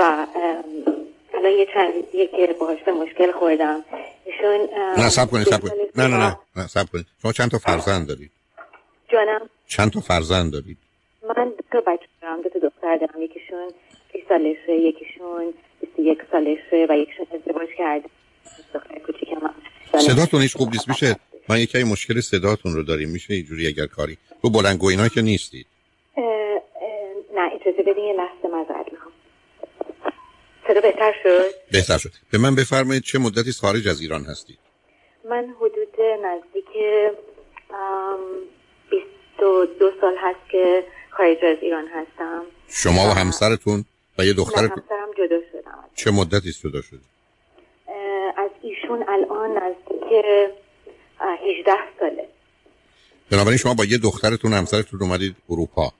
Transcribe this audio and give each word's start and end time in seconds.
و 0.00 0.26
الان 1.34 1.52
یه 1.52 1.66
چند 1.74 1.92
که 2.12 2.56
باهاش 2.60 2.78
به 2.86 2.92
مشکل 2.92 3.32
خوردم. 3.32 3.84
ایشون 4.24 4.68
نه 4.98 5.08
سب 5.08 5.30
کنید 5.30 5.46
سب 5.46 5.60
کنید. 5.60 5.90
نه 5.96 6.06
نه 6.06 6.16
نه, 6.16 6.36
نه 6.56 6.66
سب 6.66 6.90
کنید. 6.92 7.06
شما 7.22 7.32
چند 7.32 7.50
تا 7.50 7.58
فرزند 7.58 8.06
دارید؟ 8.08 8.30
جانم. 9.12 9.50
چند 9.68 9.90
تا 9.90 10.00
فرزند 10.00 10.52
دارید؟ 10.52 10.78
من 11.22 11.44
دو 11.44 11.64
تا 11.72 11.80
بچه 11.80 12.06
دارم 12.22 12.42
دو 12.42 12.48
تا 12.48 12.58
دختر 12.58 12.96
دارم. 12.96 13.22
یکیشون 13.22 13.70
20 14.12 14.28
سالشه 14.28 14.72
یکیشون 14.72 15.54
21 15.80 16.18
سالشه 16.32 16.86
و 16.88 16.96
یکیشون 16.98 17.26
ازدواج 17.34 17.68
کرده. 17.78 18.08
دختر 18.74 18.98
کوچیکم 18.98 19.50
صداتون 19.98 20.42
هیچ 20.42 20.56
خوب 20.56 20.70
نیست. 20.72 20.88
میشه؟ 20.88 21.16
من 21.48 21.58
یکی 21.58 21.84
مشکل 21.84 22.20
صداتون 22.20 22.74
رو 22.74 22.82
داریم. 22.82 23.08
میشه 23.08 23.34
اینجوری 23.34 23.66
اگر 23.66 23.86
کاری. 23.86 24.16
رو 24.42 24.50
بلنگو 24.50 24.86
اینا 24.86 25.08
که 25.08 25.22
نیستید. 25.22 25.66
نه 27.34 27.50
اجازه 27.54 27.82
بدین 27.82 28.04
یه 28.04 28.12
لحظه 28.12 28.48
صدا 30.70 30.80
بهتر 30.80 31.14
شد؟ 31.22 31.54
بهتر 31.72 31.98
شد. 31.98 32.12
به 32.30 32.38
من 32.38 32.54
بفرمایید 32.54 33.02
چه 33.02 33.18
مدتی 33.18 33.52
خارج 33.52 33.88
از 33.88 34.00
ایران 34.00 34.24
هستید؟ 34.24 34.58
من 35.30 35.54
حدود 35.56 35.96
نزدیک 36.24 36.68
22 38.90 39.90
سال 40.00 40.16
هست 40.18 40.50
که 40.50 40.84
خارج 41.10 41.44
از 41.44 41.56
ایران 41.62 41.86
هستم. 41.86 42.42
شما 42.68 43.08
و 43.08 43.10
همسرتون 43.10 43.84
و 44.18 44.24
یه 44.24 44.32
دختر 44.32 44.62
همسرم 44.62 45.08
جدا 45.18 45.36
شدم. 45.52 45.84
چه 45.94 46.10
مدتی 46.10 46.52
جدا 46.52 46.82
شد 46.82 47.00
از 48.36 48.50
ایشون 48.62 49.04
الان 49.08 49.50
نزدیک 49.50 50.02
18 51.20 51.72
ساله. 52.00 52.28
بنابراین 53.30 53.58
شما 53.58 53.74
با 53.74 53.84
یه 53.84 53.98
دخترتون 53.98 54.52
همسرتون 54.52 55.02
اومدید 55.02 55.36
اروپا. 55.50 55.92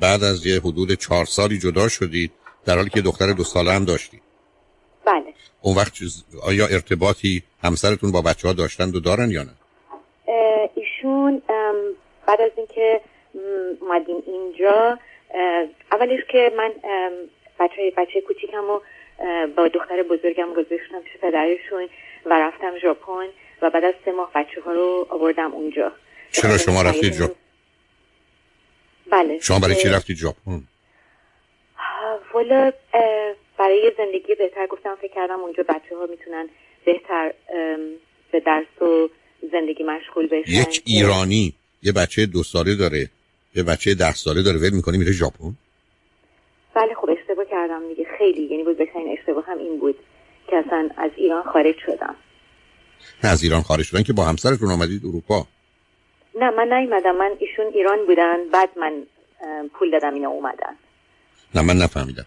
بعد 0.00 0.24
از 0.24 0.46
یه 0.46 0.60
حدود 0.60 0.94
چهار 0.94 1.24
سالی 1.24 1.58
جدا 1.58 1.88
شدید. 1.88 2.32
در 2.64 2.76
حالی 2.76 2.90
که 2.90 3.00
دختر 3.00 3.32
دو 3.32 3.44
ساله 3.44 3.72
هم 3.72 3.84
داشتید 3.84 4.22
بله. 5.04 5.34
اون 5.62 5.76
وقت 5.76 5.92
آیا 6.42 6.66
ارتباطی 6.66 7.42
همسرتون 7.62 8.12
با 8.12 8.22
بچه 8.22 8.48
ها 8.48 8.54
داشتند 8.54 8.96
و 8.96 9.00
دارن 9.00 9.30
یا 9.30 9.42
نه؟ 9.42 9.54
ایشون 10.74 11.42
بعد 12.26 12.40
از 12.40 12.50
اینکه 12.56 13.00
اومدیم 13.80 14.16
اینجا 14.26 14.98
اولش 15.92 16.20
که 16.32 16.52
من 16.56 16.70
بچه 17.60 17.92
بچه 17.96 18.20
کوچیکم 18.20 18.64
و 18.64 18.80
با 19.56 19.68
دختر 19.68 20.02
بزرگم 20.02 20.50
گذاشتم 20.52 21.00
پیش 21.04 21.16
پدرشون 21.22 21.88
و 22.26 22.34
رفتم 22.34 22.78
ژاپن 22.82 23.26
و 23.62 23.70
بعد 23.70 23.84
از 23.84 23.94
سه 24.04 24.12
ماه 24.12 24.30
بچه 24.34 24.60
ها 24.64 24.72
رو 24.72 25.06
آوردم 25.10 25.52
اونجا. 25.52 25.92
چرا 26.32 26.58
شما 26.58 26.82
رفتید 26.82 27.12
ژاپن 27.12 27.34
بله. 29.10 29.38
شما 29.40 29.58
برای 29.58 29.74
چی 29.74 29.88
رفتید 29.88 30.16
ژاپن؟ 30.16 30.62
والا 32.34 32.72
برای 33.58 33.92
زندگی 33.98 34.34
بهتر 34.34 34.66
گفتم 34.66 34.94
فکر 35.00 35.14
کردم 35.14 35.40
اونجا 35.40 35.62
بچه 35.68 35.96
ها 35.96 36.06
می‌تونن 36.06 36.48
بهتر 36.84 37.32
به 38.32 38.40
درس 38.40 38.82
و 38.82 39.08
زندگی 39.52 39.82
مشغول 39.82 40.26
بشن. 40.26 40.52
یک 40.52 40.82
ایرانی 40.86 41.54
یه 41.82 41.92
بچه 41.92 42.26
دو 42.26 42.42
ساله 42.42 42.74
داره 42.74 43.08
یه 43.54 43.62
بچه 43.62 43.94
ده 43.94 44.12
ساله 44.12 44.42
داره 44.42 44.58
ول 44.58 44.70
می‌کنه 44.76 44.98
میره 44.98 45.12
ژاپن؟ 45.12 45.52
بله 46.74 46.94
خب 46.94 47.10
اشتباه 47.10 47.44
کردم 47.44 47.88
دیگه 47.88 48.06
خیلی 48.18 48.42
یعنی 48.42 48.64
بزرگترین 48.64 49.18
اشتباه 49.18 49.44
هم 49.46 49.58
این 49.58 49.78
بود 49.78 49.96
که 50.48 50.56
اصلا 50.56 50.90
از 50.96 51.10
ایران 51.16 51.42
خارج 51.42 51.74
شدم. 51.86 52.16
نه 53.24 53.30
از 53.30 53.42
ایران 53.42 53.62
خارج 53.62 53.84
شدن 53.84 54.02
که 54.02 54.12
با 54.12 54.24
همسرتون 54.24 54.70
آمدید 54.70 55.02
اروپا. 55.04 55.46
نه 56.34 56.50
من 56.50 56.72
نیومدم 56.72 57.16
من 57.16 57.36
ایشون 57.38 57.66
ایران 57.66 58.06
بودن 58.06 58.50
بعد 58.52 58.78
من 58.78 59.02
پول 59.72 59.90
دادم 59.90 60.14
اینا 60.14 60.28
اومدن. 60.28 60.76
نه 61.54 61.62
من 61.62 61.76
نفهمیدم. 61.76 62.26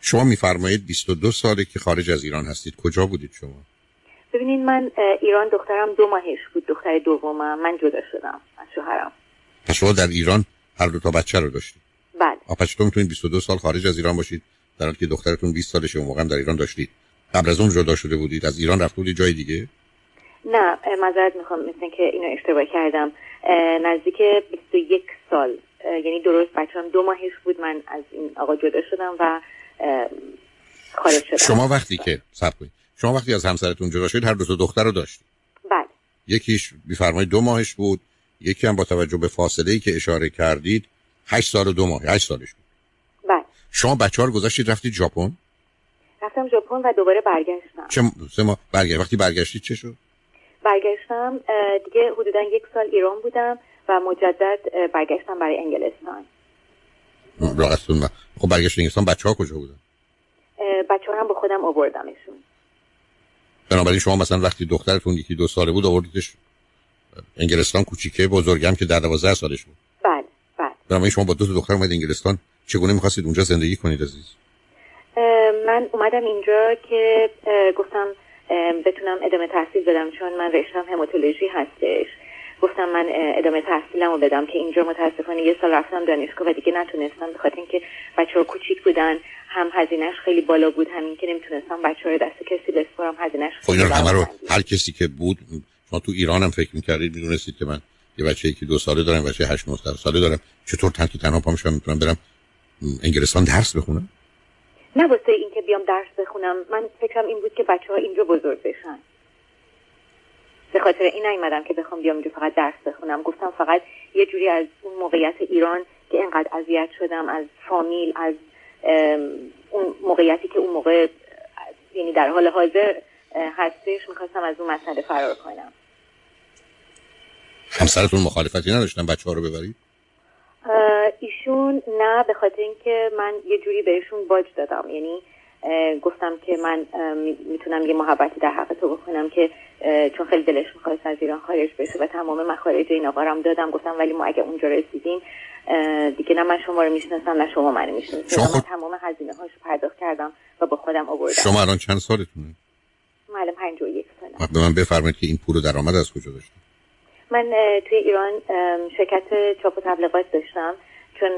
شما 0.00 0.24
میفرمایید 0.24 0.86
22 0.86 1.32
ساله 1.32 1.64
که 1.64 1.78
خارج 1.78 2.10
از 2.10 2.24
ایران 2.24 2.44
هستید. 2.44 2.76
کجا 2.76 3.06
بودید 3.06 3.30
شما؟ 3.40 3.62
ببینید 4.32 4.60
من 4.60 4.90
ایران 5.22 5.48
دخترم 5.52 5.94
دو 5.94 6.06
ماهش 6.06 6.38
بود. 6.54 6.66
دختر 6.66 6.98
دومم. 6.98 7.62
من 7.62 7.78
جدا 7.82 8.00
شدم 8.12 8.40
از 8.58 8.66
شوهرم. 8.74 9.12
پس 9.66 9.74
شما 9.74 9.92
در 9.92 10.06
ایران 10.06 10.44
هر 10.80 10.88
دو 10.88 11.00
تا 11.00 11.10
بچه 11.10 11.40
رو 11.40 11.50
داشتید؟ 11.50 11.82
بله. 12.20 12.36
پس 12.58 12.68
شما 12.68 12.86
می‌تونید 12.86 13.08
22 13.08 13.40
سال 13.40 13.56
خارج 13.56 13.86
از 13.86 13.96
ایران 13.98 14.16
باشید 14.16 14.42
در 14.78 14.86
حالی 14.86 14.98
که 14.98 15.06
دخترتون 15.06 15.52
20 15.52 15.72
سالشه 15.72 15.98
اون 15.98 16.08
موقع 16.08 16.24
در 16.24 16.36
ایران 16.36 16.56
داشتید. 16.56 16.90
قبل 17.34 17.50
از 17.50 17.60
اون 17.60 17.70
جدا 17.70 17.96
شده 17.96 18.16
بودید. 18.16 18.46
از 18.46 18.58
ایران 18.58 18.80
رفته 18.80 18.96
بودید 18.96 19.16
جای 19.16 19.32
دیگه؟ 19.32 19.68
نه 20.44 20.78
معذرت 21.00 21.36
می‌خوام. 21.36 21.60
مثل 21.60 21.96
که 21.96 22.02
اینو 22.12 22.36
اشتباه 22.38 22.64
کردم. 22.72 23.12
نزدیک 23.84 24.16
21 24.50 25.02
سال 25.30 25.58
یعنی 25.84 26.22
درست 26.22 26.50
بچه‌ام 26.56 26.88
دو 26.88 27.02
ماهش 27.02 27.32
بود 27.44 27.60
من 27.60 27.82
از 27.86 28.04
این 28.10 28.30
آقا 28.36 28.56
جدا 28.56 28.80
شدم 28.90 29.16
و 29.20 29.40
خارج 30.94 31.24
شدم. 31.24 31.36
شما 31.36 31.68
وقتی 31.68 31.96
که 31.96 32.20
صبر 32.32 32.56
کنید. 32.60 32.72
شما 32.96 33.14
وقتی 33.14 33.34
از 33.34 33.44
همسرتون 33.44 33.90
جدا 33.90 34.08
شدید 34.08 34.24
هر 34.24 34.34
دو 34.34 34.44
تا 34.44 34.56
دختر 34.56 34.84
رو 34.84 34.92
داشتید. 34.92 35.26
بله. 35.70 35.86
یکیش 36.26 36.72
میفرمایید 36.88 37.28
دو 37.30 37.40
ماهش 37.40 37.74
بود 37.74 38.00
یکی 38.40 38.66
هم 38.66 38.76
با 38.76 38.84
توجه 38.84 39.16
به 39.16 39.28
فاصله 39.28 39.72
ای 39.72 39.78
که 39.78 39.96
اشاره 39.96 40.30
کردید 40.30 40.84
هشت 41.26 41.52
سال 41.52 41.68
و 41.68 41.72
دو 41.72 41.86
ماه 41.86 42.02
هشت 42.02 42.28
سالش 42.28 42.52
بود. 42.52 42.64
بله. 43.28 43.44
شما 43.70 43.94
بچه 43.94 44.22
ها 44.22 44.28
رو 44.28 44.34
گذاشتید 44.34 44.70
رفتید 44.70 44.92
ژاپن؟ 44.92 45.32
رفتم 46.22 46.48
ژاپن 46.48 46.76
و 46.76 46.92
دوباره 46.96 47.20
برگشتم. 47.20 47.88
چه 47.88 48.02
سه 48.36 48.42
ماه 48.42 48.58
برگشت. 48.72 49.00
وقتی 49.00 49.16
برگشتید 49.16 49.62
چه 49.62 49.74
شد؟ 49.74 49.94
برگشتم 50.64 51.40
دیگه 51.84 52.12
حدودا 52.12 52.42
یک 52.42 52.62
سال 52.74 52.88
ایران 52.92 53.20
بودم. 53.22 53.58
و 53.88 54.00
مجدد 54.00 54.58
برگشتم 54.92 55.38
برای 55.38 55.58
انگلستان. 55.58 56.24
راستون 57.58 58.00
خب 58.38 58.48
برگشت 58.48 58.78
انگلستان 58.78 59.04
بچه 59.04 59.28
ها 59.28 59.34
کجا 59.34 59.54
بودن؟ 59.54 59.74
بچه 60.90 61.12
ها 61.12 61.20
هم 61.20 61.28
با 61.28 61.34
خودم 61.34 61.64
آوردمشون. 61.64 62.34
بنابراین 63.70 63.98
شما 63.98 64.16
مثلا 64.16 64.40
وقتی 64.40 64.66
دخترتون 64.66 65.14
یکی 65.14 65.34
دو 65.34 65.46
ساله 65.46 65.72
بود 65.72 65.86
آوردیدش 65.86 66.32
انگلستان 67.36 67.84
کوچیکه 67.84 68.28
بزرگم 68.28 68.74
که 68.74 68.84
در 68.84 69.00
دوازده 69.00 69.34
سالش 69.34 69.64
بود. 69.64 69.76
بله 70.04 70.24
بله. 70.58 70.70
بنابراین 70.88 71.10
شما 71.10 71.24
با 71.24 71.34
دو 71.34 71.46
تا 71.46 71.52
دختر 71.52 71.74
اومد 71.74 71.92
انگلستان 71.92 72.38
چگونه 72.66 72.92
می‌خواستید 72.92 73.24
اونجا 73.24 73.42
زندگی 73.42 73.76
کنید 73.76 74.02
عزیز؟ 74.02 74.26
من 75.66 75.88
اومدم 75.92 76.24
اینجا 76.24 76.74
که 76.88 77.30
گفتم 77.76 78.06
بتونم 78.86 79.18
ادامه 79.22 79.48
تحصیل 79.48 79.84
بدم 79.84 80.10
چون 80.18 80.36
من 80.38 80.52
رشتم 80.52 80.84
هماتولوژی 80.92 81.48
هستش. 81.48 82.06
گفتم 82.62 82.88
من 82.88 83.06
ادامه 83.12 83.62
تحصیلم 83.62 84.10
رو 84.10 84.18
بدم 84.18 84.46
که 84.46 84.58
اینجا 84.58 84.82
متاسفانه 84.84 85.42
یه 85.42 85.56
سال 85.60 85.70
رفتم 85.70 86.04
دانشگاه 86.04 86.48
و 86.48 86.52
دیگه 86.52 86.72
نتونستم 86.72 87.32
به 87.32 87.38
خاطر 87.38 87.56
اینکه 87.56 87.82
بچه 88.18 88.32
ها 88.34 88.44
کوچیک 88.44 88.82
بودن 88.82 89.16
هم 89.48 89.70
هزینهش 89.72 90.14
خیلی 90.24 90.40
بالا 90.40 90.70
بود 90.70 90.88
همین 90.88 91.16
که 91.16 91.26
نمی‌تونستم 91.26 91.82
بچه 91.84 92.10
رو 92.10 92.18
دست 92.18 92.38
کسی 92.46 92.72
بسپارم 92.72 93.14
هزینهش 93.18 93.52
خب 93.62 93.70
اینا 93.70 93.84
همه 93.84 94.12
رو 94.12 94.26
هر 94.50 94.62
کسی 94.62 94.92
که 94.92 95.06
بود 95.06 95.38
شما 95.90 96.00
تو 96.00 96.12
ایران 96.12 96.42
هم 96.42 96.50
فکر 96.50 96.70
می‌کردید 96.72 97.14
می‌دونستید 97.14 97.56
که 97.58 97.64
من 97.64 97.80
یه 98.18 98.24
بچه 98.24 98.52
که 98.52 98.66
دو 98.66 98.78
ساله 98.78 99.02
دارم 99.02 99.24
بچه 99.24 99.44
هشت 99.44 99.68
9 99.68 99.76
ساله 99.76 100.20
دارم 100.20 100.38
چطور 100.66 100.90
تن 100.90 101.06
تو 101.06 101.18
تنها 101.18 101.40
پامشم 101.40 101.72
می‌تونم 101.72 101.98
برم 101.98 102.16
انگلستان 103.02 103.44
درس 103.44 103.76
بخونم؟ 103.76 104.08
نه 104.96 105.06
واسه 105.06 105.32
اینکه 105.32 105.60
بیام 105.66 105.82
درس 105.88 106.06
بخونم 106.18 106.56
من 106.70 106.82
فکرم 107.00 107.26
این 107.26 107.40
بود 107.40 107.54
که 107.54 107.62
بچه 107.62 107.88
ها 107.88 107.96
اینجا 107.96 108.24
بزرگ 108.24 108.62
بشن. 108.62 108.98
به 110.72 110.80
خاطر 110.80 111.04
این 111.04 111.26
نیومدم 111.26 111.64
که 111.64 111.74
بخوام 111.74 112.02
بیام 112.02 112.16
اینجا 112.16 112.30
فقط 112.30 112.54
درس 112.54 112.74
بخونم. 112.86 113.22
گفتم 113.22 113.52
فقط 113.58 113.82
یه 114.14 114.26
جوری 114.26 114.48
از 114.48 114.66
اون 114.82 114.94
موقعیت 114.94 115.34
ایران 115.40 115.80
که 116.10 116.16
اینقدر 116.16 116.48
اذیت 116.52 116.88
شدم 116.98 117.28
از 117.28 117.44
فامیل 117.68 118.12
از 118.16 118.34
اون 119.70 119.94
موقعیتی 120.02 120.48
که 120.48 120.58
اون 120.58 120.70
موقع 120.70 121.06
یعنی 121.94 122.12
در 122.12 122.28
حال 122.28 122.48
حاضر 122.48 122.94
هستش 123.34 124.08
می‌خواستم 124.08 124.42
از 124.42 124.60
اون 124.60 124.70
مسئله 124.70 125.02
فرار 125.02 125.34
کنم. 125.34 125.72
همسرتون 127.70 128.20
مخالفتی 128.20 128.70
نداشتن؟ 128.70 129.06
بچه 129.06 129.30
ها 129.30 129.32
رو 129.32 129.42
ببرید؟ 129.42 129.76
ایشون 131.20 131.82
نه 131.98 132.24
به 132.26 132.34
خاطر 132.34 132.62
اینکه 132.62 133.10
من 133.18 133.34
یه 133.46 133.58
جوری 133.58 133.82
بهشون 133.82 134.28
باج 134.28 134.44
دادم. 134.56 134.90
یعنی 134.90 135.22
گفتم 136.02 136.32
که 136.46 136.56
من 136.62 136.86
می‌تونم 137.50 137.86
یه 137.86 137.94
محبتی 137.94 138.40
در 138.40 138.50
حق 138.50 138.72
تو 138.80 138.96
بکنم 138.96 139.30
که 139.30 139.50
چون 140.16 140.26
خیلی 140.26 140.42
دلش 140.42 140.66
می‌خواست 140.74 141.06
از 141.06 141.16
ایران 141.20 141.38
خارج 141.38 141.70
بشه 141.78 141.98
و 142.00 142.06
تمام 142.06 142.46
مخارج 142.46 142.86
این 142.90 143.06
آقا 143.06 143.20
هم 143.20 143.42
دادم 143.42 143.70
گفتم 143.70 143.94
ولی 143.98 144.12
ما 144.12 144.24
اگه 144.24 144.42
اونجا 144.42 144.68
رسیدیم 144.68 145.20
دیگه 146.16 146.34
نه 146.34 146.42
من 146.42 146.58
شما 146.66 146.82
رو 146.82 146.92
می‌شناسم 146.92 147.30
نه 147.30 147.50
شما 147.54 147.72
منو 147.72 147.94
می‌شناسید. 147.94 148.38
من 148.38 148.60
تمام 148.60 148.98
هزینه 149.00 149.32
هاشو 149.32 149.54
پرداخت 149.64 149.98
کردم 150.00 150.32
و 150.60 150.66
با 150.66 150.76
خودم 150.76 151.08
آوردم. 151.08 151.32
شما 151.32 151.60
الان 151.60 151.76
چند 151.76 151.98
سالتونه؟ 151.98 152.46
من 153.34 153.40
الان 153.40 153.54
51 153.54 154.06
سالم. 154.20 154.48
به 154.52 154.60
من 154.60 154.74
بفرمایید 154.74 155.16
که 155.16 155.26
این 155.26 155.38
پول 155.46 155.62
درآمد 155.62 155.94
از 155.94 156.12
کجا 156.12 156.30
داشتید؟ 156.32 156.58
من 157.30 157.44
توی 157.88 157.98
ایران 157.98 158.32
شرکت 158.96 159.22
چاپ 159.62 159.78
و 159.78 159.80
تبلیغات 159.80 160.32
داشتم. 160.32 160.74
چون 161.20 161.30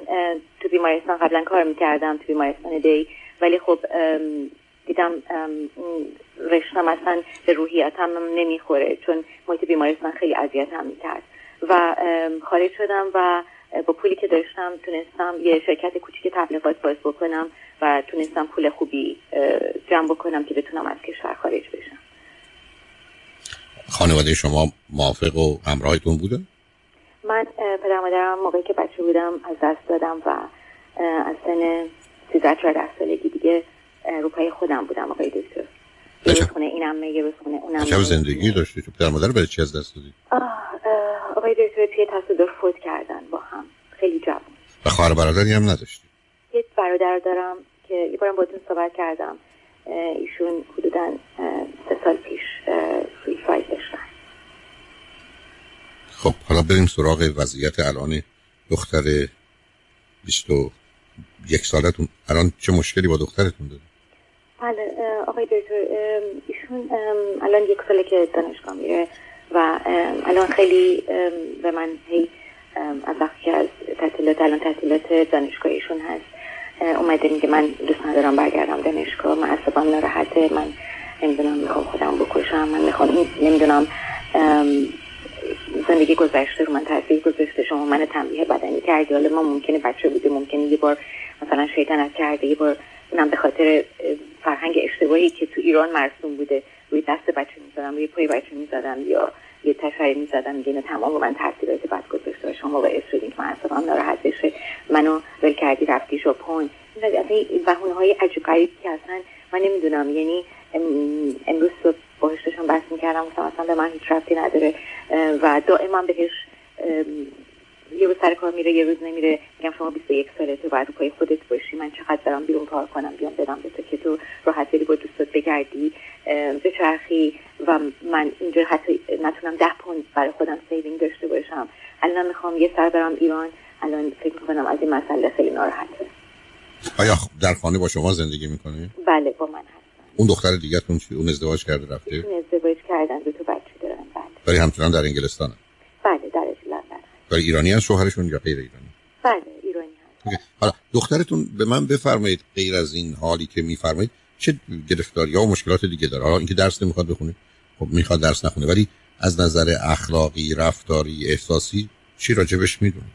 تو 0.61 0.69
بیمارستان 0.69 1.17
قبلا 1.17 1.44
کار 1.44 1.64
می‌کردم 1.64 2.17
تو 2.17 2.25
بیمارستان 2.26 2.78
دی. 2.78 3.08
ولی 3.40 3.58
خب 3.58 3.78
دیدم 4.87 5.12
رشتم 6.50 6.88
اصلا 6.88 7.22
به 7.46 7.52
روحیتم 7.52 8.10
نمی‌خوره 8.34 8.98
چون 9.06 9.25
محیط 9.48 9.64
بیمارستان 9.64 10.12
خیلی 10.12 10.34
اذیت 10.34 10.69
هم 10.72 10.87
می‌کرد 10.87 11.22
و 11.69 11.96
خارج 12.42 12.70
شدم 12.78 13.06
و 13.14 13.42
با 13.87 13.92
پولی 13.92 14.16
که 14.16 14.26
داشتم 14.26 14.72
تونستم 14.84 15.34
یه 15.42 15.62
شرکت 15.66 15.98
کوچیک 15.98 16.32
تبلیغات 16.34 16.82
باز 16.82 16.96
بکنم 16.96 17.46
و 17.82 18.02
تونستم 18.06 18.46
پول 18.46 18.70
خوبی 18.70 19.16
جمع 19.90 20.08
بکنم 20.08 20.44
که 20.44 20.54
بتونم 20.54 20.86
از 20.86 20.96
کشور 21.02 21.34
خارج 21.34 21.62
بشم 21.69 21.98
خانواده 23.88 24.34
شما 24.34 24.66
موافق 24.90 25.36
و 25.36 25.58
همراهتون 25.70 26.16
بودن؟ 26.16 26.46
من 27.25 27.46
پدر 27.56 28.00
مادرم 28.00 28.38
موقعی 28.38 28.62
که 28.62 28.72
بچه 28.72 29.02
بودم 29.02 29.32
از 29.32 29.56
دست 29.62 29.88
دادم 29.88 30.22
و 30.26 30.31
از 31.26 31.36
سن 31.44 31.88
13 32.32 32.56
14 32.62 32.81
سالگی 32.99 33.29
دیگه 33.29 33.62
رو 34.23 34.31
خودم 34.59 34.87
بودم 34.87 35.11
آقای 35.11 35.31
دکتر. 35.31 35.65
یه 36.27 36.47
خونه 36.47 36.65
اینم 36.65 36.97
میگه 36.97 37.23
بسونه 37.23 37.56
اونم 37.62 37.85
چه 37.85 38.03
زندگی 38.03 38.53
داشتی 38.53 38.82
تو 38.82 38.91
پدر 38.91 39.09
مادر 39.09 39.32
برای 39.32 39.47
چی 39.47 39.62
از 39.62 39.77
دست 39.77 39.97
دادی؟ 39.97 40.12
آقای 41.37 41.53
دکتر 41.53 41.87
توی 41.94 42.06
تصادف 42.06 42.49
فوت 42.61 42.75
کردن 42.85 43.21
با 43.31 43.38
هم. 43.38 43.65
خیلی 43.91 44.21
جوان. 44.21 44.41
و 44.87 44.91
خواهر 44.91 45.15
برادری 45.15 45.53
هم 45.53 45.62
نداشتی؟ 45.62 46.05
یه 46.55 46.65
برادر 46.77 47.21
دارم 47.25 47.56
که 47.88 47.94
یه 47.94 48.17
بارم 48.19 48.37
باتون 48.37 48.61
صحبت 48.69 48.93
کردم. 48.97 49.37
ایشون 50.17 50.65
حدودا 50.79 51.12
سه 51.88 51.97
سال 52.05 52.17
پیش 52.17 52.41
سویساید 53.25 53.69
داشتن. 53.69 53.99
خب 56.11 56.35
حالا 56.49 56.62
بریم 56.62 56.87
سراغ 56.87 57.32
وضعیت 57.37 57.79
الان 57.79 58.23
دختر 58.71 59.03
21 61.43 61.67
سالتون. 61.67 62.08
الان 62.28 62.52
چه 62.58 62.72
مشکلی 62.72 63.08
با 63.08 63.17
دخترتون 63.17 63.69
داره 63.69 63.81
بله 64.62 64.93
آقای 65.26 65.44
دکتر 65.44 65.75
ایشون 66.49 66.90
الان 67.43 67.62
یک 67.62 67.78
ساله 67.88 68.05
که 68.05 68.28
دانشگاه 68.34 68.75
میره 68.75 69.06
و 69.55 69.81
الان 70.26 70.46
خیلی 70.46 71.02
به 71.62 71.70
من 71.70 71.88
هی 72.08 72.28
از 73.05 73.17
وقتی 73.20 73.44
که 73.44 73.50
از 73.50 73.67
تعطیلات 73.99 74.40
الان 74.40 74.58
تعطیلات 74.58 75.31
دانشگاه 75.32 75.72
ایشون 75.72 76.00
هست 76.00 76.25
اومده 76.96 77.28
میگه 77.28 77.49
من 77.49 77.67
دوست 77.67 78.06
ندارم 78.06 78.37
برگردم 78.37 78.81
دانشگاه 78.81 79.38
من 79.38 79.50
اصابم 79.50 79.90
ناراحته 79.90 80.55
من 80.55 80.72
نمی‌دونم 81.22 81.56
می‌خوام 81.56 81.84
خودم 81.84 82.19
بکشم 82.19 82.69
من 82.69 82.81
می‌خوام 82.81 83.26
نمی‌دونم 83.40 83.87
زندگی 85.88 86.15
گذشته 86.15 86.65
رو 86.65 86.73
من 86.73 86.85
تاثیر 86.85 87.21
گذاشته 87.21 87.65
شما 87.65 87.85
من 87.85 88.06
تنبیه 88.06 88.44
بدنی 88.44 88.81
کردی 88.81 89.15
حالا 89.15 89.29
ما 89.29 89.43
ممکنه 89.43 89.79
بچه 89.79 90.09
بوده 90.09 90.29
ممکنه 90.29 90.61
یه 90.61 90.77
بار 90.77 90.97
مثلا 91.43 91.69
شیطنت 91.75 92.15
کرده 92.15 92.47
یه 92.47 92.55
بار 92.55 92.77
اونم 93.11 93.31
به 93.31 93.37
خاطر 93.37 93.85
فرهنگ 94.44 94.75
اشتباهی 94.82 95.31
که 95.31 95.47
تو 95.47 95.61
ایران 95.61 95.93
مرسوم 95.93 96.37
بوده 96.37 96.62
روی 96.91 97.00
دست 97.09 97.31
بچه 97.37 97.53
می‌زدم 97.67 97.94
روی 97.94 98.06
پای 98.06 98.27
بچه 98.27 98.53
می‌زدم 98.53 98.99
یا 99.06 99.32
یه 99.65 99.75
تشریع 99.75 100.19
می‌زدم 100.19 100.55
میگه 100.55 100.82
تمام 100.82 101.21
من 101.21 101.35
تاثیرات 101.35 101.87
بد 101.87 102.09
گذاشته 102.09 102.53
شما 102.53 102.81
باعث 102.81 103.03
شدین 103.11 103.31
که 103.31 103.37
من 103.38 103.44
اصلا 103.65 103.81
ناراحت 103.81 104.23
بشه. 104.23 104.53
منو 104.91 105.21
ول 105.43 105.53
کردی 105.53 105.87
رفتی 105.87 106.19
شپون 106.19 106.71
این 107.29 107.65
بهونه 107.67 107.94
های 107.94 108.17
عجیب 108.21 108.43
غریب 108.43 108.71
که 108.82 108.91
اصلا 108.91 109.21
من 109.53 109.59
نمی‌دونم 109.59 110.17
یعنی 110.17 110.44
امروز 111.46 111.70
صبح 111.82 111.96
باهاش 112.20 112.38
داشتم 112.46 112.67
بحث 112.67 112.82
می‌کردم 112.90 113.25
مثلا 113.32 113.64
به 113.67 113.75
من 113.75 113.90
هیچ 113.93 114.02
رفتی 114.11 114.34
نداره. 114.34 114.75
و 115.43 115.62
دائما 115.67 116.02
بهش 116.02 116.31
یه 117.99 118.06
روز 118.06 118.17
سر 118.20 118.34
کار 118.34 118.52
میره 118.52 118.72
یه 118.72 118.84
روز 118.84 118.96
نمیره. 119.02 119.38
میگم 119.58 119.75
شما 119.78 119.90
21 119.90 120.26
سالته 120.38 120.69
باید 120.69 120.88
رو 120.88 120.94
پای 120.94 121.11
خودت 121.19 121.38
باشی. 121.50 121.76
من 121.76 121.90
چقدر 121.90 122.20
برم 122.25 122.46
بیرون 122.46 122.67
کار 122.67 122.87
کنم 122.87 123.17
بیام 123.19 123.32
بدم 123.38 123.58
به 123.62 123.70
تو 123.70 123.82
که 123.90 123.96
تو 123.96 124.19
راحت 124.44 124.70
بری 124.70 124.84
با 124.84 124.94
دوستات 124.94 125.28
بگردی. 125.34 125.93
بچرخی. 126.62 127.34
و 127.67 127.78
من 128.02 128.31
اینجا 128.40 128.64
حتی 128.64 129.00
نتونم 129.22 129.56
ده 129.56 129.75
پوند 129.78 130.05
برای 130.14 130.31
خودم 130.31 130.58
saving 130.69 131.00
داشته 131.00 131.26
باشم. 131.26 131.69
الان 132.02 132.26
می‌خوام 132.26 132.56
یه 132.56 132.70
سر 132.76 132.88
برم 132.88 133.17
ایران. 133.20 133.49
الان 133.82 134.12
فکر 134.22 134.34
می‌کنم 134.34 134.67
از 134.67 134.78
این 134.81 134.90
مسئله 134.90 135.32
خیلی 135.37 135.50
ناراحته. 135.50 136.06
آیا 136.99 137.14
در 137.43 137.55
خانه 137.55 137.78
با 137.78 137.88
شما 137.88 138.12
زندگی 138.12 138.46
می‌کنی؟ 138.46 138.90
بله 139.06 139.31
با 139.31 139.46
من. 139.46 139.59
اون 140.20 140.28
دختر 140.28 140.56
دیگه 140.56 140.81
تون 140.81 140.99
چی؟ 140.99 141.14
اون 141.14 141.28
ازدواج 141.28 141.64
کرده 141.64 141.94
رفته؟ 141.94 142.17
اون 142.17 142.44
ازدواج 142.44 142.76
کردن 142.88 143.19
دو 143.19 143.32
تا 143.32 143.44
بچه 143.52 143.75
دارن 143.82 143.96
بله. 144.14 144.25
ولی 144.46 144.56
همچنان 144.56 144.90
در 144.90 145.05
انگلستان 145.05 145.52
بله 146.05 146.31
در 146.34 146.46
برای 147.31 147.43
ایرانی 147.43 147.72
هست 147.72 147.82
شوهرشون 147.82 148.28
یا 148.28 148.38
غیر 148.38 148.58
ایرانی؟ 148.58 148.90
بله 149.22 149.43
ایرانی 149.62 149.93
هست. 150.26 150.43
حالا 150.61 150.72
دخترتون 150.94 151.44
به 151.58 151.64
من 151.64 151.87
بفرمایید 151.87 152.40
غیر 152.56 152.75
از 152.75 152.94
این 152.94 153.14
حالی 153.14 153.46
که 153.46 153.62
میفرمایید 153.62 154.11
چه 154.38 154.55
گرفتاری 154.90 155.34
ها 155.37 155.43
و 155.43 155.50
مشکلات 155.50 155.84
دیگه 155.84 156.08
داره؟ 156.08 156.25
حالا 156.25 156.38
اینکه 156.38 156.55
درس 156.55 156.82
نمی‌خواد 156.82 157.06
بخونه 157.06 157.34
خب 157.78 157.87
می‌خواد 157.93 158.20
درس 158.20 158.44
نخونه 158.44 158.67
ولی 158.67 158.88
از 159.20 159.40
نظر 159.40 159.67
اخلاقی 159.84 160.55
رفتاری 160.55 161.26
احساسی 161.31 161.88
چی 162.19 162.34
راجبش 162.34 162.82
می‌دونه 162.82 163.06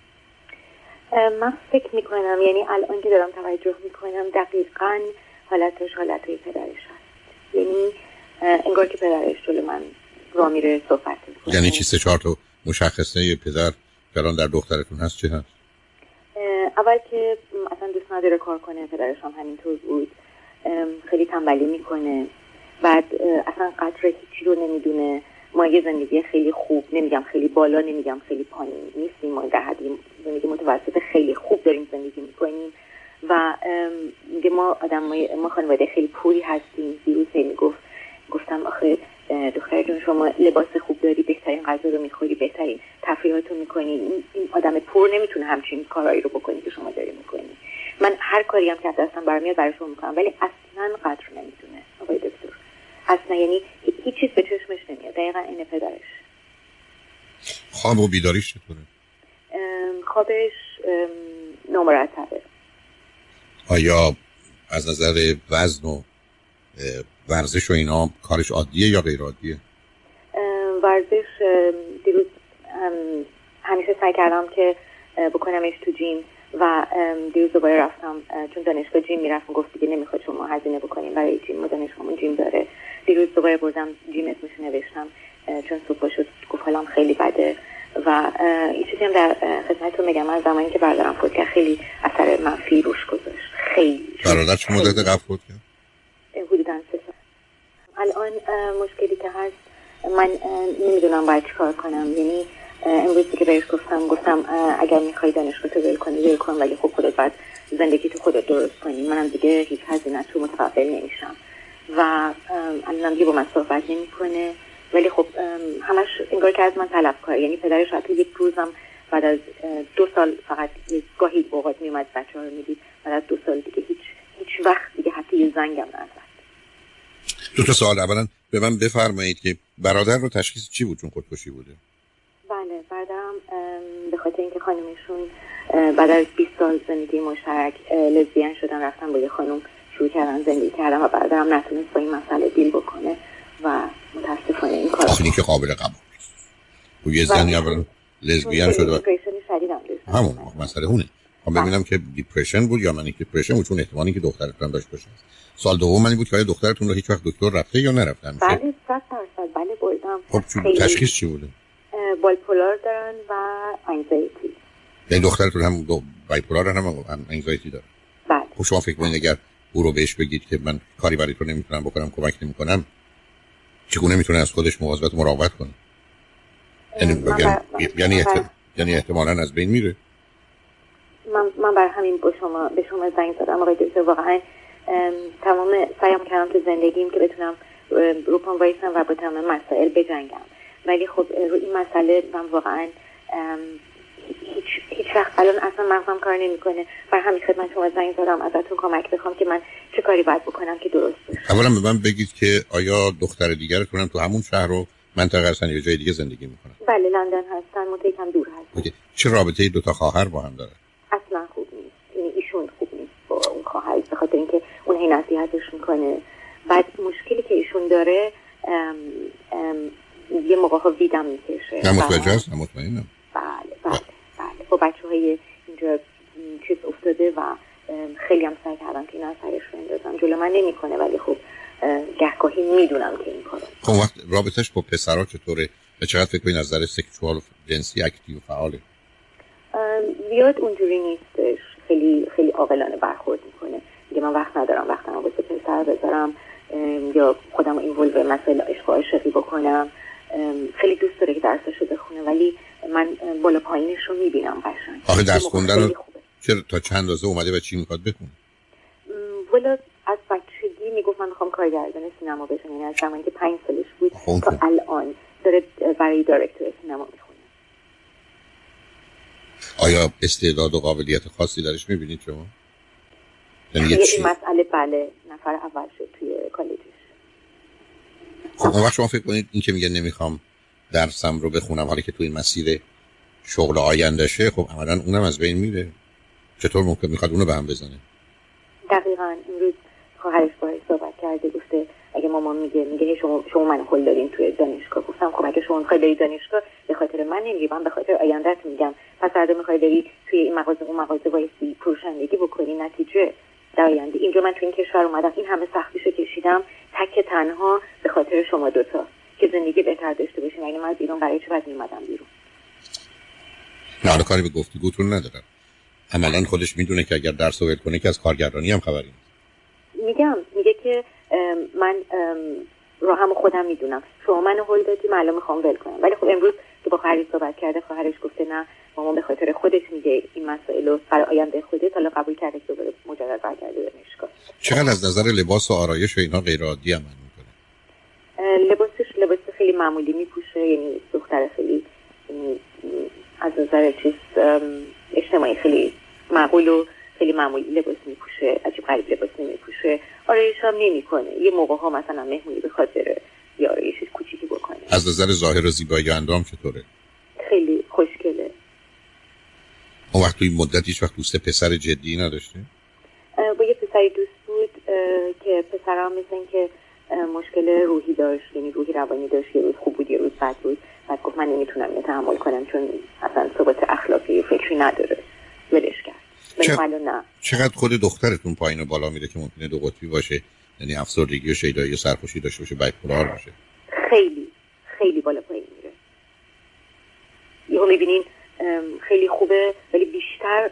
من 1.41 1.53
فکر 1.71 1.95
می‌کنم 1.95 2.37
یعنی 2.47 2.63
الان 2.69 3.01
که 3.03 3.09
دارم 3.09 3.29
توجه 3.31 3.75
می‌کنم 3.83 4.25
دقیقا 4.35 4.99
حالتش 5.45 5.93
حالتهای 5.97 6.37
پدرش 6.37 6.55
هست 6.69 7.55
یعنی 7.55 7.91
انگار 8.41 8.85
که 8.85 8.97
پدرش 8.97 9.35
جلو 9.47 9.61
من 9.61 9.81
را 10.33 10.49
میره 10.49 10.81
صحبت 10.89 11.17
یعنی 11.47 11.71
چی؟ 11.71 11.83
سه 11.83 11.97
چهار 11.97 12.17
تا 12.17 12.37
مشخصه 12.65 13.35
پدر 13.35 13.71
الان 14.15 14.35
در 14.35 14.47
دخترتون 14.47 14.97
هست 14.97 15.17
چه 15.17 15.27
هست؟ 15.27 15.45
اول 16.77 16.97
که 17.11 17.37
اصلا 17.71 17.91
دوست 17.93 18.11
نداره 18.11 18.37
کار 18.37 18.59
کنه 18.59 18.87
پدرش 18.87 19.17
هم 19.23 19.33
همینطور 19.39 19.75
بود. 19.75 20.11
خیلی 21.09 21.25
تنبلی 21.25 21.65
می‌کنه. 21.65 22.27
بعد 22.81 23.03
اصلا 23.47 23.71
قدر 23.79 23.99
هیچی 24.03 24.45
رو 24.45 24.55
نمی‌دونه. 24.55 25.21
ما 25.53 25.65
یه 25.65 25.81
زندگی 25.81 26.21
خیلی 26.21 26.51
خوب 26.51 26.85
نمیگم 26.93 27.25
خیلی 27.31 27.47
بالا 27.47 27.81
نمیگم 27.81 28.21
خیلی 28.27 28.43
پایین 28.43 28.73
نیستیم. 28.95 29.31
ما 29.31 29.45
در 29.45 29.61
حد 29.61 29.77
زندگی 30.25 30.47
متوسط 30.47 30.99
خیلی 31.11 31.35
خوب 31.35 31.63
داریم 31.63 31.87
زندگی 31.91 32.21
می‌کنیم. 32.21 32.73
و 33.29 33.53
میگه 34.27 34.49
ما 34.49 34.77
آدم 34.81 35.03
ما 35.35 35.49
خانواده 35.49 35.85
خیلی 35.85 36.07
پولی 36.07 36.41
هستیم. 36.41 36.99
دیروز 37.05 37.27
می‌گفت 37.33 37.77
گفتم 38.31 38.67
آخه 38.67 38.97
دختر 39.55 39.83
جون 39.83 39.99
شما 40.05 40.27
لباس 40.39 40.77
خوب 40.87 41.01
داری 41.01 41.23
بهترین 41.23 41.63
غذا 41.63 41.89
رو 41.89 42.01
می‌خوری 42.01 42.35
بهترین 42.35 42.79
تفریحات 43.01 43.51
رو 43.51 43.57
می‌کنی. 43.57 43.91
این 44.33 44.49
آدم 44.51 44.79
پور 44.79 45.09
نمی‌تونه 45.15 45.45
همچین 45.45 45.83
کارهایی 45.83 46.21
رو 46.21 46.29
بکنی 46.29 46.61
که 46.61 46.69
شما 46.69 46.91
داری 46.91 47.11
می‌کنی. 47.11 47.57
من 48.01 48.15
هر 48.19 48.43
کاری 48.43 48.69
هم 48.69 48.77
که 48.77 48.93
دستم 48.99 49.25
برمیاد 49.25 49.55
برای 49.55 49.73
شما 49.79 49.87
می‌کنم 49.87 50.13
ولی 50.17 50.33
اصلا 50.41 50.95
قدر 51.05 51.23
نمی‌دونه 51.31 51.81
آقای 52.01 52.17
دکتر. 52.17 52.49
اصلا 53.07 53.35
یعنی 53.35 53.61
هیچ 54.03 54.15
چیز 54.15 54.29
به 54.29 54.41
چشمش 54.41 54.79
نمیاد. 54.89 55.13
دقیقا 55.13 55.39
این 55.39 55.63
پدرش. 55.63 56.01
خواب 57.71 57.99
و 57.99 58.07
بیداریش 58.07 58.53
چطوره؟ 58.53 58.79
خوابش 60.05 60.51
نامرتبه. 61.69 62.41
آیا 63.69 64.15
از 64.69 64.89
نظر 64.89 65.35
وزن 65.51 65.87
و 65.87 66.01
ورزش 67.29 67.71
و 67.71 67.73
اینا 67.73 68.09
کارش 68.23 68.51
عادیه 68.51 68.89
یا 68.89 69.01
غیر 69.01 69.21
عادیه؟ 69.21 69.57
ورزش 70.83 71.25
دیروز 72.05 72.25
همیشه 73.63 73.95
سعی 74.01 74.13
کردم 74.13 74.43
که 74.55 74.75
بکنمش 75.33 75.73
تو 75.85 75.91
جیم 75.91 76.17
و 76.59 76.85
دیروز 77.33 77.51
دوباره 77.51 77.81
رفتم 77.81 78.15
چون 78.53 78.63
دانشگاه 78.63 79.01
جیم 79.01 79.21
می‌رفتم 79.21 79.53
گفت 79.53 79.73
دیگه 79.73 79.87
نمی‌خواد 79.87 80.21
شما 80.25 80.45
هزینه 80.45 80.79
بکنیم 80.79 81.13
برای 81.13 81.39
جیم 81.47 81.63
و 81.63 81.67
دانشگاهمون 81.67 82.15
جیم 82.15 82.35
داره. 82.35 82.67
دیروز 83.05 83.27
دوباره 83.35 83.57
بردم 83.57 83.87
جیم 84.13 84.25
اسمش 84.27 84.59
نوشتم 84.59 85.07
چون 85.69 85.81
صبح 85.87 86.09
شد 86.15 86.27
گفت 86.49 86.63
حالم 86.63 86.85
خیلی 86.85 87.13
بده 87.13 87.55
و 88.05 88.31
این 88.73 88.83
چیزی 88.91 89.05
هم 89.05 89.11
در 89.11 89.35
خدمتتون 89.67 90.05
میگم 90.05 90.29
از 90.29 90.43
زمانی 90.43 90.69
که 90.69 90.79
بردارم 90.79 91.15
کرد 91.35 91.47
خیلی 91.47 91.79
اثر 92.03 92.37
منفی 92.41 92.81
روش 92.81 93.05
گذاشت. 93.05 93.44
خیلی. 93.75 94.07
برادر 94.25 94.55
چه 94.55 94.73
مدت 94.73 94.97
قبل 94.97 95.21
فوت 95.27 95.39
کرد؟ 95.47 95.61
حدودا 96.51 96.79
سه 96.91 96.99
الان 97.97 98.31
مشکلی 98.83 99.15
که 99.15 99.29
هست 99.35 99.55
من 100.17 100.29
نمی‌دونم 100.87 101.25
باید 101.25 101.45
چیکار 101.45 101.73
کنم. 101.73 102.13
یعنی 102.17 102.45
امروز 102.85 103.25
که 103.39 103.45
بهش 103.45 103.63
گفتم 103.71 104.07
گفتم 104.07 104.45
اگر 104.79 104.99
می‌خوای 104.99 105.31
دانشگاه 105.31 105.71
تو 105.71 105.79
ول 105.79 105.95
کنی 105.95 106.21
ول 106.21 106.37
کن 106.37 106.53
ولی 106.53 106.75
خب 106.75 106.91
خودت 106.95 107.15
باید 107.15 107.31
زندگی 107.71 108.09
تو 108.09 108.19
خودت 108.19 108.47
درست 108.47 108.79
کنی. 108.79 109.07
منم 109.07 109.27
دیگه 109.27 109.61
هیچ 109.69 109.79
هزینه 109.87 110.23
تو 110.23 110.39
متقبل 110.39 110.83
نمیشم. 110.83 111.35
و 111.97 112.33
الان 112.87 113.13
دیگه 113.13 113.25
با 113.25 113.31
من 113.31 113.45
صحبت 113.53 113.89
نمی‌کنه. 113.89 114.53
ولی 114.93 115.09
خب 115.09 115.25
همش 115.81 116.07
انگار 116.31 116.51
که 116.51 116.61
از 116.61 116.77
من 116.77 116.87
طلب 116.87 117.15
کار. 117.21 117.37
یعنی 117.37 117.57
پدرش 117.57 117.87
حتی 117.87 118.13
یک 118.13 118.27
روزم 118.35 118.69
بعد 119.11 119.25
از 119.25 119.39
دو 119.95 120.07
سال 120.15 120.35
فقط 120.47 120.69
گاهی 121.19 121.45
اوقات 121.51 121.81
میومد 121.81 122.05
بچه 122.15 122.39
ها 122.39 122.45
رو 122.45 122.51
می‌دید. 122.51 122.77
بعد 123.05 123.23
از 123.23 123.23
دو 123.27 123.37
سال 123.45 123.59
دیگه 123.59 123.83
هیچ 123.87 123.97
هیچ 124.39 124.65
وقت 124.65 124.95
دیگه 124.97 125.11
حتی 125.11 125.37
یه 125.37 125.51
زنگم 125.55 125.87
نزد 125.87 126.25
دو 127.55 127.63
تا 127.63 127.73
سوال 127.73 127.99
اولا 127.99 128.27
به 128.51 128.59
من 128.59 128.77
بفرمایید 128.77 129.39
که 129.39 129.57
برادر 129.77 130.17
رو 130.17 130.29
تشخیص 130.29 130.69
چی 130.69 130.83
بود 130.85 130.97
چون 130.97 131.09
خودکشی 131.09 131.49
بوده 131.49 131.71
بله 132.49 132.81
برادرم 132.89 133.33
به 134.11 134.17
خاطر 134.17 134.41
اینکه 134.41 134.59
خانمشون 134.59 135.29
بعد 135.97 136.09
از 136.09 136.25
20 136.37 136.49
سال 136.59 136.79
زندگی 136.87 137.19
مشترک 137.19 137.73
لزبیان 137.91 138.55
شدن 138.61 138.81
رفتن 138.81 139.13
با 139.13 139.19
یه 139.19 139.27
خانم 139.27 139.61
شروع 139.97 140.09
کردن 140.09 140.43
زندگی 140.43 140.69
کردن 140.77 141.01
و 141.01 141.07
برادرم 141.07 141.53
نتونست 141.53 141.93
با 141.93 142.01
این 142.01 142.15
مسئله 142.15 142.49
deal 142.49 142.69
بکنه 142.69 143.17
و 143.63 143.81
متاسفانه 144.15 144.73
این 144.73 144.89
کار 144.89 145.07
که 145.35 145.41
قابل 145.41 145.73
قبول 145.73 145.95
نیست 147.05 147.17
یه 147.17 147.25
زنی 147.25 147.55
اولا 147.55 147.83
لزبیان 148.21 148.73
شده 148.73 149.01
هم 150.07 150.13
همون 150.13 150.37
مسئله 150.59 150.85
اونه 150.85 151.03
خب 151.03 151.09
ببینم 151.53 151.83
که 151.83 151.97
depression 151.97 152.67
بود 152.67 152.81
یا 152.81 152.91
manic 152.91 153.17
depression 153.17 153.53
بود 153.53 153.65
چون 153.65 153.79
احتمالی 153.79 154.13
که 154.13 154.19
دخترتون 154.19 154.71
داشت 154.71 154.89
باشه. 154.89 155.07
سال 155.55 155.77
دوم 155.77 156.03
من 156.03 156.15
بود 156.15 156.29
که 156.29 156.35
آیا 156.35 156.45
دخترتون 156.45 156.87
رو 156.87 156.93
هیچ 156.93 157.09
وقت 157.09 157.21
دکتر 157.25 157.49
رفته 157.49 157.79
یا 157.79 157.91
نرفته 157.91 158.27
همیشه؟ 158.27 158.45
بله 158.45 158.73
100 158.87 159.01
درصد. 159.11 159.53
بله 159.55 159.75
بردم 159.81 160.19
خب 160.29 160.41
تشخیص 160.79 161.13
چی 161.13 161.25
بوده؟ 161.25 161.47
bipolar 162.23 162.77
دارن 162.85 163.13
و 163.29 163.33
anxiety 163.91 164.55
یعنی 165.11 165.23
دخترتون 165.23 165.61
هم 165.61 165.83
دو 165.83 166.01
بایپولار 166.29 166.69
هم 166.69 166.85
هم 166.87 167.25
انگزایتی 167.29 167.69
داره؟ 167.69 167.83
بله. 168.29 168.43
خب 168.57 168.63
شما 168.63 168.79
فکر 168.79 168.95
کنید 168.95 169.15
اگر 169.15 169.37
او 169.73 169.83
رو 169.83 169.91
بهش 169.91 170.15
بگید 170.15 170.45
که 170.45 170.59
من 170.63 170.79
کاری 170.97 171.15
برای 171.15 171.33
تو 171.33 171.45
نمی‌تونم 171.45 171.83
بکنم 171.83 172.09
کمک 172.09 172.33
نمی‌کنم 172.41 172.85
چگونه 173.87 174.15
می‌تونه 174.15 174.39
از 174.39 174.51
خودش 174.51 174.81
مواظبت 174.81 175.13
مراقبت 175.13 175.51
کنه؟ 175.53 175.69
یعنی 177.01 177.23
یعنی, 177.97 178.23
یعنی 178.77 178.95
احتمالا 178.95 179.31
از 179.41 179.53
بین 179.53 179.69
میره. 179.69 179.95
من 181.33 181.51
من 181.57 181.75
بر 181.75 181.87
همین 181.87 182.17
با 182.17 182.33
شما 182.39 182.69
به 182.69 182.85
شما 182.89 183.09
زنگ 183.09 183.35
زدم. 183.39 183.61
آقای 183.61 183.75
دکتر 183.75 184.01
واقعا 184.01 184.39
تمام 185.41 185.87
سعیم 186.01 186.19
کردم 186.19 186.53
تو 186.53 186.59
زندگیم 186.65 187.09
که 187.09 187.19
بتونم 187.19 187.53
رو 188.27 188.37
پام 188.39 188.59
وایسم 188.59 188.91
و 188.95 189.03
با 189.03 189.13
تمام 189.13 189.45
مسائل 189.45 189.89
بجنگم. 189.89 190.45
ولی 190.85 191.07
خب 191.07 191.25
رو 191.49 191.55
این 191.55 191.77
مسئله 191.77 192.23
من 192.33 192.45
واقعا 192.51 192.87
هیچ, 194.55 194.65
هیچ 194.89 195.07
وقت 195.15 195.39
الان 195.39 195.55
اصلا 195.55 195.85
مغزم 195.89 196.19
کار 196.21 196.37
نمی‌کنه. 196.37 196.85
بر 197.11 197.19
همین 197.19 197.41
خدمت 197.47 197.73
شما 197.73 197.89
زنگ 197.89 198.13
زدم 198.17 198.41
ازتون 198.41 198.77
کمک 198.77 199.09
بخوام 199.09 199.35
که 199.35 199.45
من 199.45 199.61
چه 199.95 200.01
کاری 200.01 200.23
باید 200.23 200.41
بکنم 200.41 200.77
که 200.77 200.89
درست 200.89 201.15
بشه. 201.29 201.39
اولا 201.49 201.69
به 201.69 201.81
من 201.83 201.97
بگید 202.01 202.33
که 202.33 202.65
آیا 202.73 203.11
دختر 203.21 203.53
دیگرتون 203.53 204.07
تو 204.07 204.19
همون 204.19 204.41
شهر 204.41 204.67
رو؟ 204.67 204.85
منطقه 205.17 205.49
هستن 205.49 205.69
یا 205.69 205.79
جای 205.79 205.97
دیگه 205.97 206.11
زندگی 206.11 206.45
می‌کنن 206.45 206.73
بله 206.87 207.09
لندن 207.09 207.43
هستن 207.57 207.87
متأکد 207.93 208.33
دور 208.33 208.47
هستن. 208.47 208.89
چه 209.15 209.29
رابطه 209.29 209.69
دو 209.69 209.81
تا 209.81 209.93
خواهر 209.93 210.25
با 210.25 210.39
هم 210.39 210.55
داره 210.55 210.71
اصلا 211.11 211.45
خوب 211.53 211.67
نیست 211.73 212.17
یعنی 212.17 212.29
ایشون 212.35 212.69
خوب 212.79 212.89
نیست 212.93 213.11
با 213.27 213.41
اون 213.53 213.63
خواهر 213.63 213.99
به 214.09 214.14
خاطر 214.25 214.37
اینکه 214.37 214.61
اون 214.85 214.97
هی 214.97 215.07
نصیحتش 215.07 215.73
می‌کنه. 215.73 216.17
بعد 216.69 216.85
مشکلی 216.85 217.41
که 217.41 217.53
ایشون 217.53 217.87
داره 217.87 218.31
ام 218.67 218.95
ام 219.51 219.91
یه 220.47 220.55
موقع 220.55 220.77
ها 220.77 220.91
ویدم 220.91 221.25
می‌کشه. 221.25 221.81
نه 221.83 221.91
متوجه 221.91 222.31
هست 222.31 222.49
نه 222.49 222.55
مطمئنم. 222.55 223.07
بله 223.33 223.43
بله. 223.83 223.99
بله 224.37 224.67
با 224.69 224.77
بچه 224.77 225.07
های 225.07 225.37
اینجا 225.67 225.99
چیز 226.67 226.77
افتاده 226.87 227.33
و 227.37 227.41
خیلی 228.27 228.45
هم 228.45 228.57
سعی 228.63 228.77
کردم 228.77 229.05
که 229.05 229.17
این 229.17 229.35
سرش 229.41 229.61
بندازم. 229.73 230.17
جلو 230.17 230.37
من 230.37 230.51
نمی‌کنه 230.51 230.97
ولی 230.97 231.17
خب 231.17 231.37
گهگاهی 232.19 232.75
می‌دونم 232.75 233.17
که 233.25 233.31
این 233.31 233.43
کارو 233.43 233.63
خب 233.81 233.93
وقت 233.93 234.13
رابطش 234.31 234.71
با 234.71 234.81
پسرها 234.81 235.25
چطوره؟ 235.25 235.69
به 235.99 236.05
چقدر 236.05 236.25
فکر 236.25 236.43
کنید 236.43 236.57
نظر 236.57 236.85
سکشوال 236.85 237.39
جنسی 237.67 238.03
اکتیو 238.03 238.39
فعاله؟ 238.47 238.79
زیاد 240.29 240.59
اونجوری 240.59 240.99
نیستش. 240.99 241.59
خیلی 241.87 242.27
خیلی 242.35 242.51
عاقلانه 242.51 242.97
برخورد 242.97 243.39
می‌کنه. 243.45 243.81
میگه 244.15 244.27
من 244.27 244.33
وقت 244.33 244.57
ندارم 244.57 244.87
وقتم 244.87 245.13
واسه 245.13 245.41
پسر 245.41 245.83
بذارم 245.83 246.33
یا 247.15 247.35
خودم 247.51 247.77
این 247.77 247.95
ولو 247.95 248.33
مسئله 248.33 248.63
عشق 248.63 248.89
عاشقی 248.89 249.29
بکنم. 249.29 249.89
خیلی 250.75 250.95
دوست 250.95 251.19
داره 251.19 251.33
که 251.33 251.39
درسشو 251.39 251.85
بخونه 251.85 252.21
ولی 252.21 252.53
من 252.93 253.07
بالا 253.43 253.59
پایینش 253.59 253.99
رو 254.09 254.15
می‌بینم 254.15 254.59
قشنگ. 254.59 255.01
آخه 255.07 255.23
درس 255.23 255.43
خوندن 255.43 255.83
رو 255.83 255.95
چرا 256.41 256.61
تا 256.69 256.79
چند 256.79 256.97
اندازه 256.97 257.27
اومده 257.27 257.57
و 257.57 257.59
چی 257.59 257.75
می‌خواد 257.75 257.99
بخونه 257.99 258.29
والا 259.53 259.77
از 260.07 260.17
بچگی 260.29 260.89
می‌گفت 260.95 261.21
من 261.21 261.29
می‌خوام 261.29 261.51
کارگردان 261.51 262.03
سینما 262.19 262.45
بشم 262.45 262.71
یعنی 262.71 262.83
از 262.83 262.95
زمانی 263.01 263.23
که 263.23 263.31
پنج 263.31 263.59
سالش 263.67 263.85
بود 263.99 264.13
خب، 264.13 264.39
تا 264.43 264.57
الان 264.61 265.15
داره 265.43 265.63
برای 265.99 266.23
دایرکتور 266.23 266.67
سینما 266.81 267.07
می‌خونه. 267.11 267.39
آیا 269.77 270.09
استعداد 270.21 270.73
و 270.73 270.79
قابلیت 270.79 271.27
خاصی 271.37 271.63
درش 271.63 271.89
می‌بینید 271.89 272.21
شما؟ 272.25 272.45
یعنی 273.75 273.93
این 273.93 274.23
مسئله 274.23 274.63
بله 274.63 275.07
نفر 275.31 275.55
اول 275.55 275.87
شد 275.97 276.07
توی 276.19 276.29
کالجش. 276.51 276.79
خب 278.57 278.69
اون 278.69 278.83
وقت 278.83 278.93
شما 278.93 279.07
فکر 279.07 279.23
کنید 279.23 279.49
این 279.51 279.61
که 279.61 279.71
میگه 279.71 279.89
نمی‌خوام 279.89 280.39
درسم 280.93 281.39
رو 281.39 281.49
بخونم 281.49 281.87
حالا 281.87 282.01
که 282.01 282.11
توی 282.11 282.29
مسیر 282.29 282.81
شغل 283.43 283.77
آیندهشه 283.77 284.49
خب 284.49 284.67
عملا 284.69 285.01
اونم 285.05 285.23
از 285.23 285.39
بین 285.39 285.57
میره. 285.57 285.87
چطور 286.59 286.83
ممکن 286.83 287.07
می‌خواد 287.07 287.31
اونو 287.31 287.45
به 287.45 287.53
هم 287.53 287.65
بزنه؟ 287.65 287.97
دقیقا 288.91 289.35
امروز 289.49 289.73
خواهرش 290.17 290.51
باید 290.61 290.81
صحبت 290.87 291.13
کرده 291.21 291.49
گفته 291.49 291.85
اگه 292.13 292.27
مامان 292.27 292.55
میگه 292.55 292.83
میگه 292.83 293.15
شما 293.21 293.43
شما 293.53 293.63
من 293.63 293.87
هل 293.91 294.05
دارین 294.05 294.29
توی 294.29 294.51
دانشگاه. 294.51 295.03
گفتم 295.07 295.31
خب 295.31 295.45
اگه 295.45 295.61
شما 295.67 295.79
می‌خوای 295.79 295.99
بری 295.99 296.15
دانشگاه 296.15 296.61
به 296.87 296.93
خاطر 296.93 297.23
من 297.23 297.41
نمیگی 297.45 297.67
من 297.71 297.83
به 297.83 297.89
خاطر 297.89 298.13
آیندهت 298.13 298.65
میگم. 298.65 298.93
پس 299.21 299.31
فردا 299.31 299.53
می‌خوای 299.53 299.77
بری 299.77 300.11
توی 300.29 300.39
این 300.39 300.55
مغازه 300.55 300.83
اون 300.83 301.01
مغازه 301.01 301.29
وایسی 301.29 301.75
فروشندگی 301.79 302.37
بکنی 302.37 302.73
نتیجه. 302.73 303.33
در 303.77 303.83
آینده 303.83 304.19
اینجا 304.19 304.41
من 304.41 304.53
توی 304.59 304.67
این 304.67 304.85
کشور 304.85 305.01
اومدم. 305.01 305.33
این 305.35 305.45
همه 305.45 305.67
سختیشو 305.73 306.11
کشیدم. 306.11 306.63
تک 306.93 307.25
تنها 307.25 307.81
به 308.03 308.09
خاطر 308.09 308.43
شما 308.51 308.69
دوتا 308.69 309.05
که 309.39 309.47
زندگی 309.47 309.83
بهتر 309.83 310.13
داشته 310.13 310.41
باشین 310.41 310.63
یعنی 310.63 310.77
من 310.77 310.89
از 310.89 310.95
ایران 310.99 311.19
برای 311.19 311.39
چه 311.39 311.45
باید 311.49 311.67
میمدم 311.67 311.99
بیرون؟ 312.07 312.27
نه 314.05 314.23
کاری 314.23 314.41
به 314.41 314.49
گفتگوتون 314.49 315.05
ندارم. 315.05 315.43
عملا 316.13 316.43
خودش 316.49 316.77
می‌دونه 316.77 317.03
که 317.03 317.15
اگر 317.15 317.31
درس 317.31 317.61
ول 317.61 317.75
کنه 317.75 317.99
که 317.99 318.09
از 318.09 318.21
کارگردانی 318.21 318.71
هم 318.71 318.79
خبری 318.79 319.11
میگم. 319.93 320.37
میگه 320.55 320.75
که 320.83 321.03
من 321.79 321.95
هم 323.19 323.33
خودم 323.33 323.65
می‌دونم. 323.65 324.03
شما 324.25 324.41
من 324.41 324.57
هول 324.59 324.83
دادی 324.83 325.07
معلوم 325.07 325.35
می‌خوام 325.35 325.65
ول 325.65 325.75
کنم. 325.75 326.01
ولی 326.01 326.15
خب 326.15 326.27
امروز 326.31 326.53
که 326.85 326.89
با 326.89 326.97
خواهرش 326.97 327.25
صحبت 327.31 327.57
کرده 327.57 327.81
خواهرش 327.81 328.13
گفته 328.23 328.45
نه 328.45 328.65
مامان 328.97 329.15
به 329.15 329.21
خاطر 329.21 329.51
خودش 329.51 329.81
میگه 329.91 330.23
این 330.33 330.45
مسائل 330.45 330.87
رو 330.87 330.99
برای 331.09 331.25
آینده 331.25 331.61
خودت 331.61 331.93
حالا 331.93 332.09
قبول 332.09 332.35
کرده 332.35 332.59
که 332.59 332.65
دوباره 332.67 332.93
مجرد 333.05 333.41
برگرده 333.41 333.91
دانشگاه 333.93 334.29
چقدر 334.61 334.89
از 334.89 335.05
نظر 335.05 335.31
لباس 335.31 335.71
و 335.71 335.73
آرایش 335.73 336.17
و 336.17 336.21
اینا 336.21 336.41
غیر 336.41 336.63
عادی 336.63 336.93
عمل 336.93 337.03
می‌کنه؟ 337.25 338.57
لباسش 338.57 339.17
لباس 339.17 339.39
خیلی 339.57 339.71
معمولی 339.71 340.13
میپوشه 340.13 340.59
یعنی 340.67 341.01
دختر 341.13 341.49
خیلی 341.55 341.83
یعنی 342.29 342.59
از 343.41 343.51
نظر 343.57 343.91
چیز 344.03 344.13
اجتماعی 345.13 345.55
خیلی 345.55 345.93
معقول 346.31 346.67
و 346.67 346.85
خیلی 347.19 347.31
معمولی 347.31 347.71
لباس 347.71 347.95
میپوشه 348.05 348.59
عجیب 348.65 348.85
غریب 348.85 349.11
لباس 349.11 349.29
نمیپوشه. 349.39 349.99
آرایش 350.27 350.55
هم 350.61 350.75
نمی‌کنه. 350.79 351.31
یه 351.41 351.51
موقع 351.51 351.75
ها 351.75 351.89
مثلا 351.89 352.23
مهمونی 352.23 352.59
به 352.59 352.69
خاطر 352.69 353.17
یه 353.59 353.69
آرایش 353.69 353.95
کوچیکی 354.13 354.45
بکنه 354.45 354.77
از 354.89 355.07
نظر 355.07 355.31
ظاهر 355.31 355.65
و 355.65 355.69
زیبایی 355.69 356.09
اندام 356.09 356.43
چطوره؟ 356.43 356.83
خیلی 357.49 357.83
خوشگله. 357.89 358.51
اون 360.11 360.23
وقت 360.23 360.37
توی 360.37 360.49
مدت 360.49 360.87
هیچ 360.87 361.03
وقت 361.03 361.15
دوست 361.15 361.35
پسر 361.35 361.75
جدی 361.75 362.17
نداشته 362.17 362.59
با 363.37 363.65
یه 363.65 363.73
پسری 363.73 364.09
دوست 364.09 364.31
بود 364.47 364.69
که 365.43 365.63
پسرم 365.71 366.11
مثل 366.11 366.51
که 366.51 366.69
مشکل 367.33 367.67
روحی 367.67 368.13
داشت 368.13 368.43
یعنی 368.55 368.71
روحی 368.71 368.93
روانی 368.93 369.27
داشت 369.27 369.55
یه 369.55 369.61
روز 369.61 369.75
خوب 369.75 369.97
بود 369.97 370.11
یه 370.11 370.17
روز 370.17 370.31
بد 370.41 370.55
بود. 370.55 370.77
بعد 371.09 371.21
گفت 371.23 371.37
من 371.37 371.45
نمی‌تونم 371.45 371.89
اینو 371.89 372.01
تحمل 372.01 372.37
کنم 372.37 372.65
چون 372.65 372.89
اصلا 373.21 373.49
ثبات 373.57 373.77
اخلاقی 373.89 374.41
فکری 374.41 374.75
نداره. 374.75 375.17
ولش 375.71 376.01
کرد. 376.05 376.15
نه. 377.05 377.23
چقدر 377.41 377.75
خود 377.75 377.91
دخترتون 377.91 378.55
پایین 378.55 378.79
و 378.79 378.85
بالا 378.85 379.09
میره 379.09 379.27
که 379.27 379.39
ممکنه 379.39 379.67
دو 379.67 379.79
قطبی 379.79 380.07
باشه؟ 380.07 380.41
یعنی 380.79 380.95
افسردگی 380.95 381.51
و 381.51 381.53
شیدایی 381.53 381.93
و 381.93 381.95
سرخوشی 381.95 382.39
داشته 382.39 382.63
باشه 382.63 382.75
بایپولار 382.75 383.27
باشه 383.27 383.51
خیلی 384.09 384.47
خیلی 384.99 385.21
بالا 385.21 385.41
پایین 385.41 385.63
میره. 385.75 385.91
یهو 387.69 387.85
می‌بینین 387.85 388.23
خیلی 389.07 389.27
خوبه 389.27 389.75
ولی 389.93 390.05
بیشتر 390.05 390.69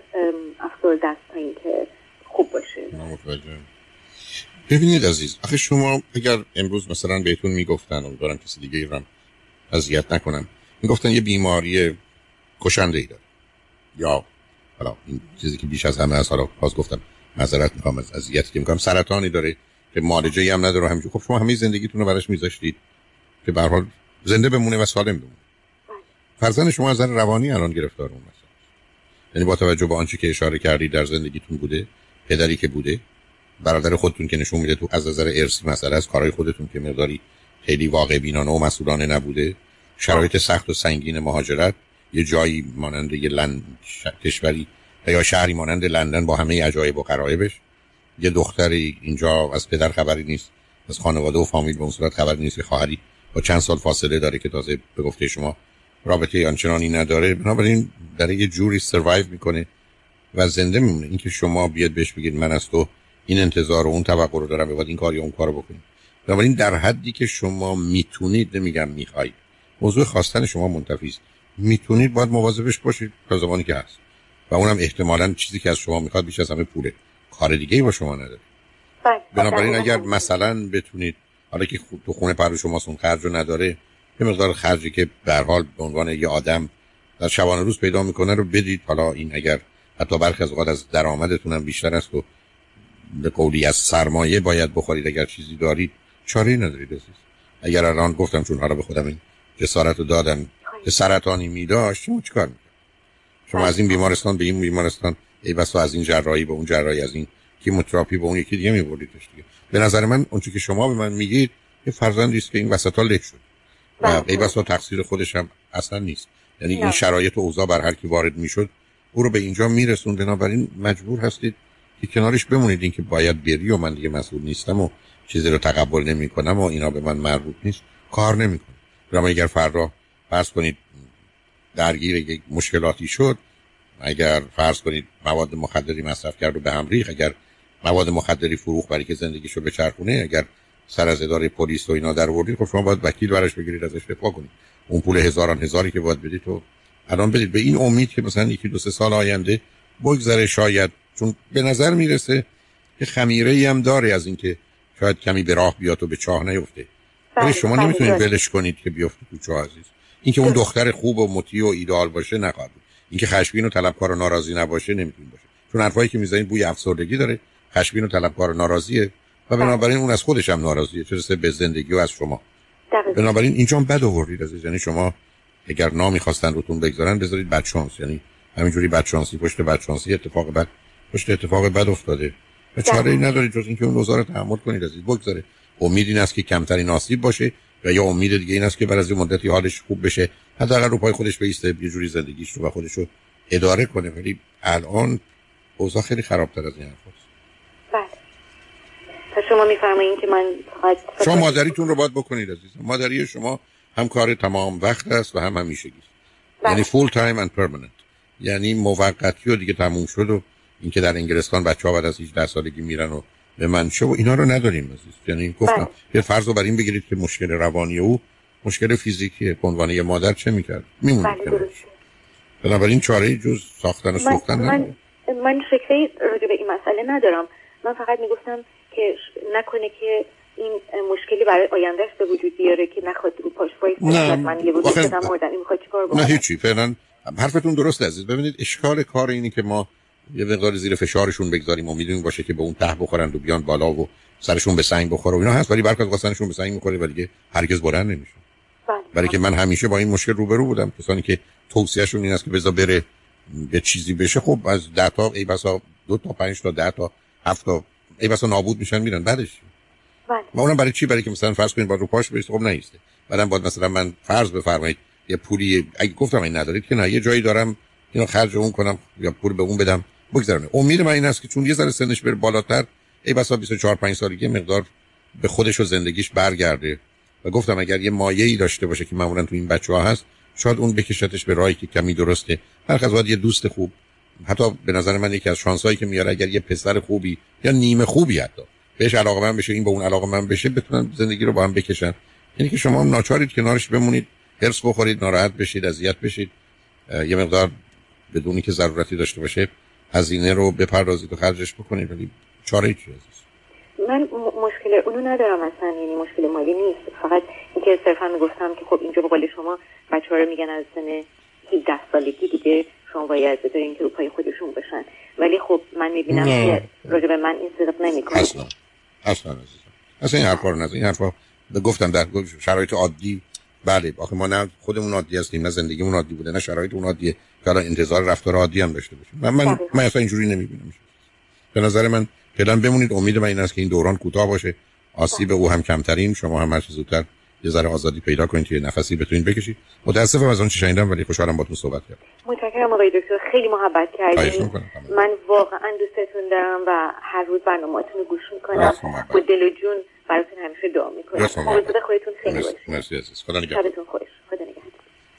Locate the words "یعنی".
29.35-29.45, 116.61-116.75, 174.65-174.79, 177.99-178.21, 206.71-206.83, 208.41-208.73, 215.27-215.55, 292.57-292.69, 305.89-306.15